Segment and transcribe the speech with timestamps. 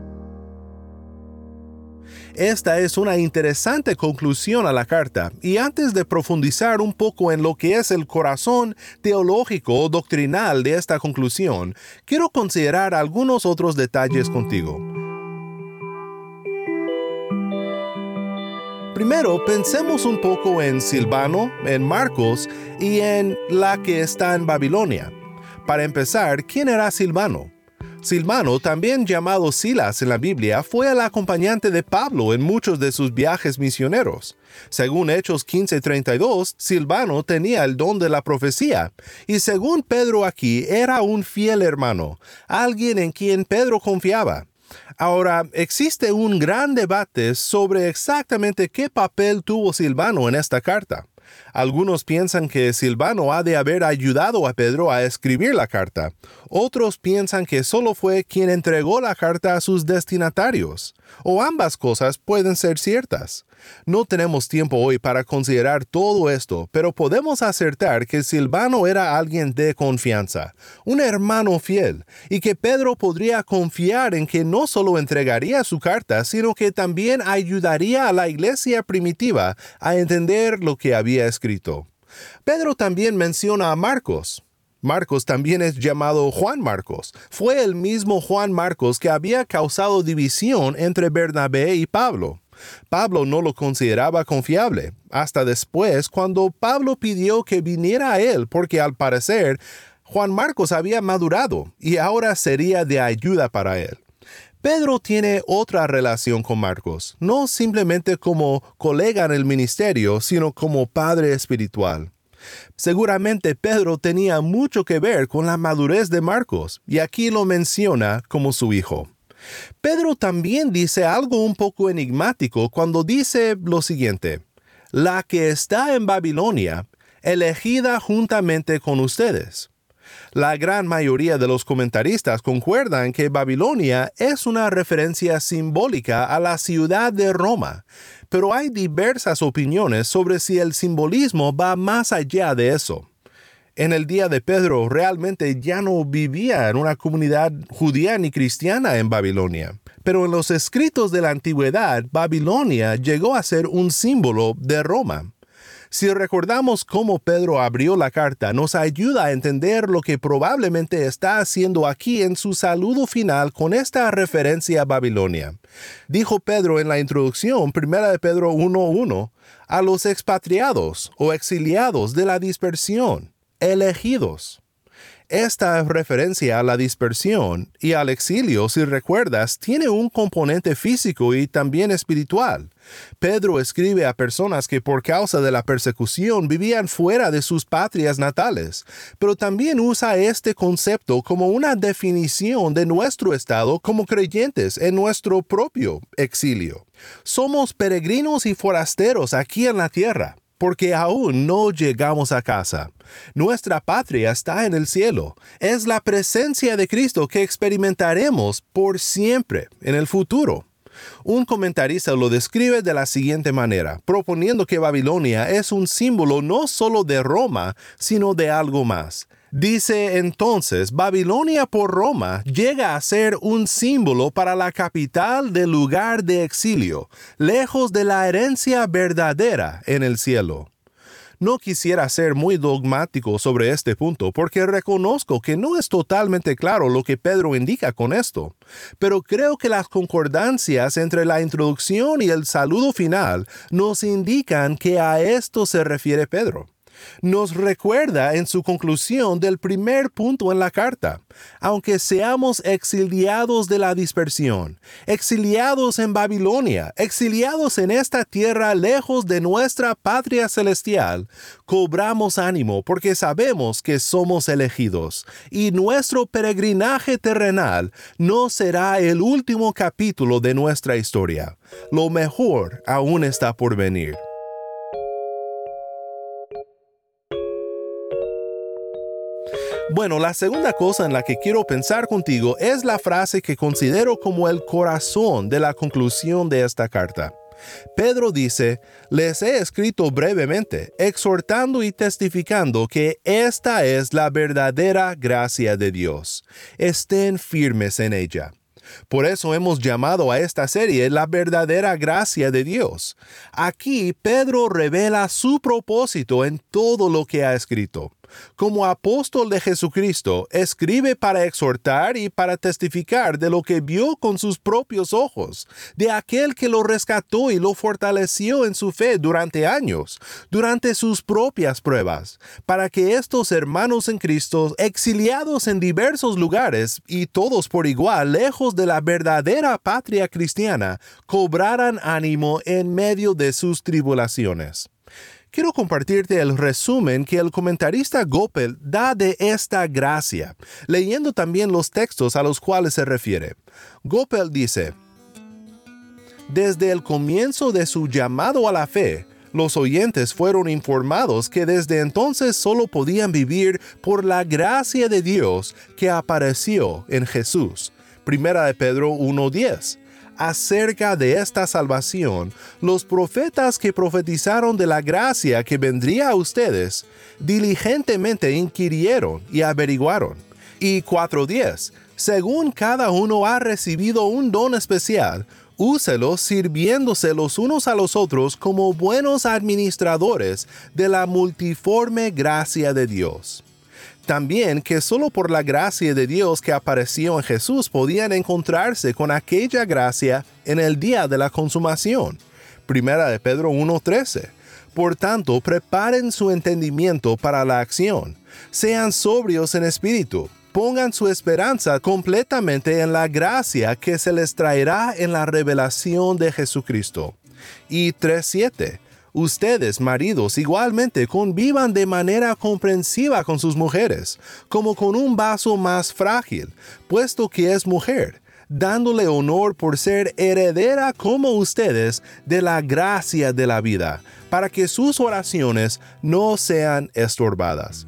[2.38, 7.42] Esta es una interesante conclusión a la carta, y antes de profundizar un poco en
[7.42, 11.74] lo que es el corazón teológico o doctrinal de esta conclusión,
[12.06, 14.78] quiero considerar algunos otros detalles contigo.
[18.94, 22.48] Primero, pensemos un poco en Silvano, en Marcos
[22.80, 25.12] y en la que está en Babilonia.
[25.66, 27.57] Para empezar, ¿quién era Silvano?
[28.08, 32.94] Silvano, también llamado Silas en la Biblia, fue el acompañante de Pablo en muchos de
[32.94, 34.38] sus viajes misioneros.
[34.70, 38.94] Según Hechos 15:32, Silvano tenía el don de la profecía,
[39.28, 42.18] y según Pedro aquí, era un fiel hermano,
[42.48, 44.48] alguien en quien Pedro confiaba.
[44.98, 51.06] Ahora, existe un gran debate sobre exactamente qué papel tuvo Silvano en esta carta.
[51.54, 56.12] Algunos piensan que Silvano ha de haber ayudado a Pedro a escribir la carta.
[56.50, 60.94] Otros piensan que solo fue quien entregó la carta a sus destinatarios.
[61.24, 63.46] O ambas cosas pueden ser ciertas.
[63.86, 69.54] No tenemos tiempo hoy para considerar todo esto, pero podemos acertar que Silvano era alguien
[69.54, 70.54] de confianza,
[70.86, 76.24] un hermano fiel, y que Pedro podría confiar en que no solo entregaría su carta,
[76.24, 81.88] sino que también ayudaría a la iglesia primitiva a entender lo que había escrito.
[82.44, 84.44] Pedro también menciona a Marcos.
[84.82, 87.14] Marcos también es llamado Juan Marcos.
[87.30, 92.42] Fue el mismo Juan Marcos que había causado división entre Bernabé y Pablo.
[92.90, 98.82] Pablo no lo consideraba confiable, hasta después cuando Pablo pidió que viniera a él porque
[98.82, 99.60] al parecer
[100.04, 103.98] Juan Marcos había madurado y ahora sería de ayuda para él.
[104.62, 110.88] Pedro tiene otra relación con Marcos, no simplemente como colega en el ministerio, sino como
[110.88, 112.12] padre espiritual.
[112.76, 118.22] Seguramente Pedro tenía mucho que ver con la madurez de Marcos, y aquí lo menciona
[118.28, 119.10] como su hijo.
[119.82, 124.42] Pedro también dice algo un poco enigmático cuando dice lo siguiente,
[124.92, 126.88] la que está en Babilonia,
[127.22, 129.70] elegida juntamente con ustedes.
[130.38, 136.60] La gran mayoría de los comentaristas concuerdan que Babilonia es una referencia simbólica a la
[136.60, 137.86] ciudad de Roma,
[138.30, 143.10] pero hay diversas opiniones sobre si el simbolismo va más allá de eso.
[143.76, 148.98] En el día de Pedro realmente ya no vivía en una comunidad judía ni cristiana
[149.00, 154.54] en Babilonia, pero en los escritos de la antigüedad Babilonia llegó a ser un símbolo
[154.56, 155.34] de Roma.
[155.90, 161.40] Si recordamos cómo Pedro abrió la carta, nos ayuda a entender lo que probablemente está
[161.40, 165.56] haciendo aquí en su saludo final con esta referencia a Babilonia.
[166.08, 169.32] Dijo Pedro en la introducción, 1 de Pedro 1.1,
[169.68, 174.62] a los expatriados o exiliados de la dispersión, elegidos.
[175.30, 181.48] Esta referencia a la dispersión y al exilio, si recuerdas, tiene un componente físico y
[181.48, 182.70] también espiritual.
[183.20, 188.20] Pedro escribe a personas que por causa de la persecución vivían fuera de sus patrias
[188.20, 188.86] natales,
[189.20, 195.42] pero también usa este concepto como una definición de nuestro estado como creyentes en nuestro
[195.42, 196.86] propio exilio.
[197.24, 202.92] Somos peregrinos y forasteros aquí en la tierra porque aún no llegamos a casa.
[203.34, 205.36] Nuestra patria está en el cielo.
[205.60, 210.66] Es la presencia de Cristo que experimentaremos por siempre en el futuro.
[211.24, 216.68] Un comentarista lo describe de la siguiente manera, proponiendo que Babilonia es un símbolo no
[216.68, 219.28] solo de Roma, sino de algo más.
[219.52, 226.26] Dice entonces, Babilonia por Roma llega a ser un símbolo para la capital del lugar
[226.26, 230.70] de exilio, lejos de la herencia verdadera en el cielo.
[231.40, 236.90] No quisiera ser muy dogmático sobre este punto porque reconozco que no es totalmente claro
[236.90, 238.56] lo que Pedro indica con esto,
[239.00, 245.00] pero creo que las concordancias entre la introducción y el saludo final nos indican que
[245.00, 246.68] a esto se refiere Pedro
[247.22, 251.22] nos recuerda en su conclusión del primer punto en la carta.
[251.60, 259.42] Aunque seamos exiliados de la dispersión, exiliados en Babilonia, exiliados en esta tierra lejos de
[259.42, 261.28] nuestra patria celestial,
[261.66, 269.74] cobramos ánimo porque sabemos que somos elegidos y nuestro peregrinaje terrenal no será el último
[269.74, 271.58] capítulo de nuestra historia.
[271.92, 274.16] Lo mejor aún está por venir.
[279.98, 284.16] Bueno, la segunda cosa en la que quiero pensar contigo es la frase que considero
[284.16, 287.34] como el corazón de la conclusión de esta carta.
[287.96, 288.80] Pedro dice,
[289.10, 296.44] les he escrito brevemente, exhortando y testificando que esta es la verdadera gracia de Dios.
[296.78, 298.52] Estén firmes en ella.
[299.08, 303.18] Por eso hemos llamado a esta serie la verdadera gracia de Dios.
[303.52, 308.12] Aquí Pedro revela su propósito en todo lo que ha escrito
[308.56, 314.38] como apóstol de Jesucristo, escribe para exhortar y para testificar de lo que vio con
[314.38, 319.68] sus propios ojos, de aquel que lo rescató y lo fortaleció en su fe durante
[319.68, 320.20] años,
[320.50, 327.28] durante sus propias pruebas, para que estos hermanos en Cristo, exiliados en diversos lugares y
[327.28, 333.84] todos por igual lejos de la verdadera patria cristiana, cobraran ánimo en medio de sus
[333.84, 334.90] tribulaciones
[335.52, 340.56] quiero compartirte el resumen que el comentarista Gopel da de esta gracia,
[340.88, 343.56] leyendo también los textos a los cuales se refiere.
[344.04, 344.94] Gopel dice,
[346.50, 352.02] Desde el comienzo de su llamado a la fe, los oyentes fueron informados que desde
[352.02, 357.92] entonces solo podían vivir por la gracia de Dios que apareció en Jesús.
[358.24, 360.00] Primera de Pedro 1.10
[360.38, 367.06] acerca de esta salvación, los profetas que profetizaron de la gracia que vendría a ustedes,
[367.40, 370.36] diligentemente inquirieron y averiguaron.
[370.80, 371.92] Y 4.10.
[372.16, 375.46] Según cada uno ha recibido un don especial,
[375.78, 383.06] úselo sirviéndose los unos a los otros como buenos administradores de la multiforme gracia de
[383.06, 383.64] Dios.
[384.28, 389.32] También que solo por la gracia de Dios que apareció en Jesús podían encontrarse con
[389.32, 392.38] aquella gracia en el día de la consumación.
[392.86, 394.50] Primera de Pedro 1.13.
[394.94, 398.36] Por tanto, preparen su entendimiento para la acción.
[398.70, 400.50] Sean sobrios en espíritu.
[400.74, 406.52] Pongan su esperanza completamente en la gracia que se les traerá en la revelación de
[406.52, 407.34] Jesucristo.
[407.88, 409.00] Y 3.7
[409.38, 416.12] Ustedes, maridos, igualmente convivan de manera comprensiva con sus mujeres, como con un vaso más
[416.12, 416.70] frágil,
[417.08, 423.68] puesto que es mujer, dándole honor por ser heredera como ustedes de la gracia de
[423.68, 428.08] la vida, para que sus oraciones no sean estorbadas.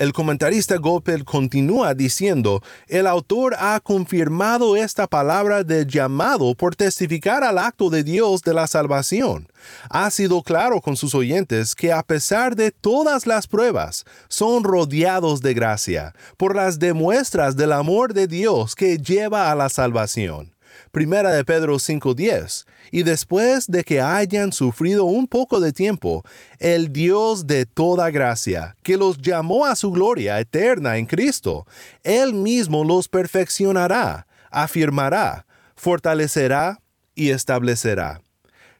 [0.00, 7.44] El comentarista Gopel continúa diciendo, el autor ha confirmado esta palabra de llamado por testificar
[7.44, 9.46] al acto de Dios de la salvación.
[9.90, 15.42] Ha sido claro con sus oyentes que a pesar de todas las pruebas, son rodeados
[15.42, 20.50] de gracia, por las demuestras del amor de Dios que lleva a la salvación.
[20.92, 26.24] Primera de Pedro 5:10, y después de que hayan sufrido un poco de tiempo,
[26.58, 31.66] el Dios de toda gracia, que los llamó a su gloria eterna en Cristo,
[32.02, 35.46] Él mismo los perfeccionará, afirmará,
[35.76, 36.80] fortalecerá
[37.14, 38.20] y establecerá.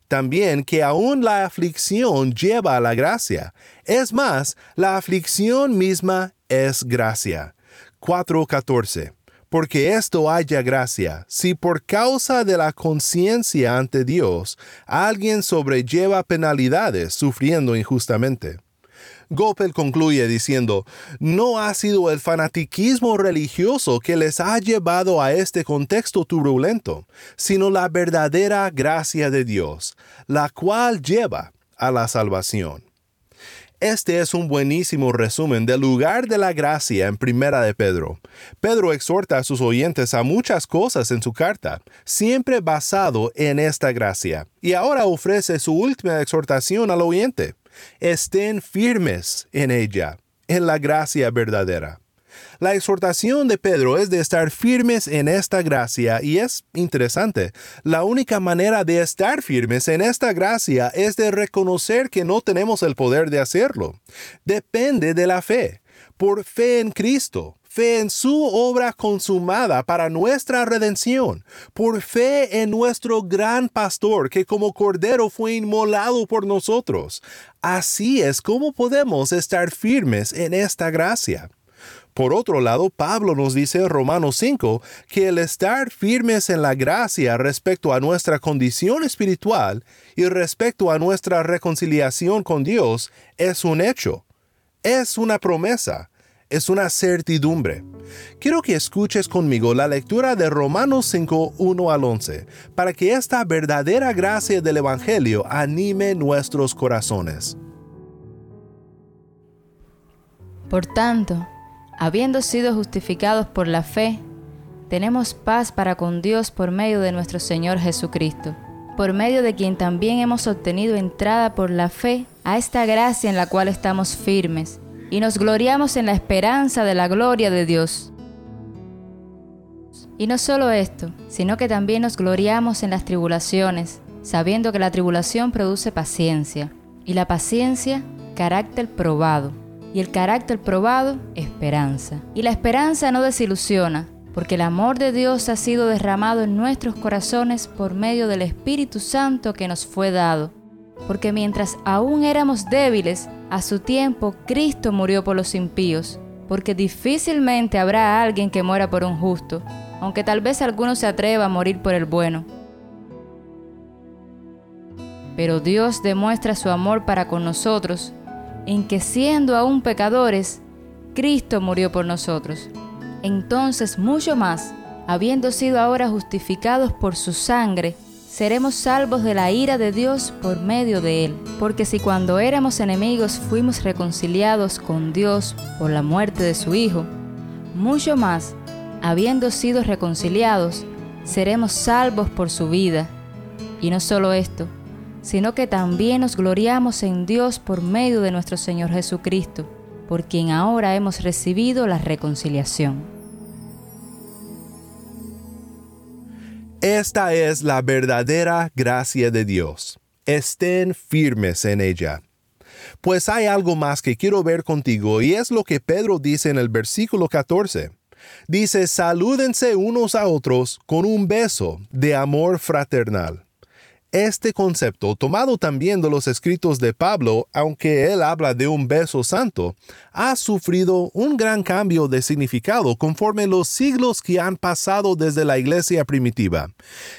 [0.08, 3.54] También que aún la aflicción lleva a la gracia.
[3.84, 7.54] Es más, la aflicción misma es gracia.
[8.00, 9.12] 4.14
[9.50, 17.12] porque esto haya gracia, si por causa de la conciencia ante Dios alguien sobrelleva penalidades
[17.12, 18.58] sufriendo injustamente.
[19.28, 20.84] Gopel concluye diciendo,
[21.20, 27.70] no ha sido el fanatiquismo religioso que les ha llevado a este contexto turbulento, sino
[27.70, 32.89] la verdadera gracia de Dios, la cual lleva a la salvación.
[33.80, 38.20] Este es un buenísimo resumen del lugar de la gracia en Primera de Pedro.
[38.60, 43.90] Pedro exhorta a sus oyentes a muchas cosas en su carta, siempre basado en esta
[43.92, 44.46] gracia.
[44.60, 47.54] Y ahora ofrece su última exhortación al oyente.
[48.00, 52.00] Estén firmes en ella, en la gracia verdadera.
[52.58, 57.52] La exhortación de Pedro es de estar firmes en esta gracia y es interesante.
[57.82, 62.82] La única manera de estar firmes en esta gracia es de reconocer que no tenemos
[62.82, 64.00] el poder de hacerlo.
[64.44, 65.80] Depende de la fe.
[66.16, 72.70] Por fe en Cristo, fe en su obra consumada para nuestra redención, por fe en
[72.70, 77.22] nuestro gran pastor que como cordero fue inmolado por nosotros.
[77.62, 81.48] Así es como podemos estar firmes en esta gracia.
[82.14, 86.74] Por otro lado, Pablo nos dice en Romanos 5 que el estar firmes en la
[86.74, 89.84] gracia respecto a nuestra condición espiritual
[90.16, 94.24] y respecto a nuestra reconciliación con Dios es un hecho,
[94.82, 96.10] es una promesa,
[96.48, 97.84] es una certidumbre.
[98.40, 103.44] Quiero que escuches conmigo la lectura de Romanos 5, 1 al 11, para que esta
[103.44, 107.56] verdadera gracia del Evangelio anime nuestros corazones.
[110.68, 111.46] Por tanto,
[112.00, 114.18] habiendo sido justificados por la fe,
[114.88, 118.56] tenemos paz para con Dios por medio de nuestro Señor Jesucristo,
[118.96, 123.36] por medio de quien también hemos obtenido entrada por la fe a esta gracia en
[123.36, 124.80] la cual estamos firmes,
[125.10, 128.12] y nos gloriamos en la esperanza de la gloria de Dios.
[130.16, 134.90] Y no solo esto, sino que también nos gloriamos en las tribulaciones, sabiendo que la
[134.90, 136.72] tribulación produce paciencia,
[137.04, 138.02] y la paciencia
[138.36, 139.59] carácter probado
[139.92, 142.20] y el carácter probado, esperanza.
[142.34, 146.94] Y la esperanza no desilusiona, porque el amor de Dios ha sido derramado en nuestros
[146.94, 150.52] corazones por medio del Espíritu Santo que nos fue dado.
[151.06, 157.78] Porque mientras aún éramos débiles, a su tiempo Cristo murió por los impíos, porque difícilmente
[157.78, 159.62] habrá alguien que muera por un justo,
[160.00, 162.44] aunque tal vez alguno se atreva a morir por el bueno.
[165.36, 168.12] Pero Dios demuestra su amor para con nosotros
[168.66, 170.60] en que siendo aún pecadores,
[171.14, 172.68] Cristo murió por nosotros.
[173.22, 174.72] Entonces mucho más,
[175.06, 177.96] habiendo sido ahora justificados por su sangre,
[178.28, 181.36] seremos salvos de la ira de Dios por medio de él.
[181.58, 187.04] Porque si cuando éramos enemigos fuimos reconciliados con Dios por la muerte de su Hijo,
[187.74, 188.54] mucho más,
[189.02, 190.84] habiendo sido reconciliados,
[191.24, 193.08] seremos salvos por su vida.
[193.80, 194.66] Y no solo esto,
[195.22, 199.68] sino que también nos gloriamos en Dios por medio de nuestro Señor Jesucristo,
[200.08, 203.20] por quien ahora hemos recibido la reconciliación.
[206.80, 209.98] Esta es la verdadera gracia de Dios.
[210.24, 212.22] Estén firmes en ella.
[213.02, 216.56] Pues hay algo más que quiero ver contigo y es lo que Pedro dice en
[216.56, 217.90] el versículo 14.
[218.48, 223.44] Dice, salúdense unos a otros con un beso de amor fraternal.
[224.12, 229.22] Este concepto, tomado también de los escritos de Pablo, aunque él habla de un beso
[229.22, 229.76] santo,
[230.12, 235.58] ha sufrido un gran cambio de significado conforme los siglos que han pasado desde la
[235.58, 236.70] iglesia primitiva.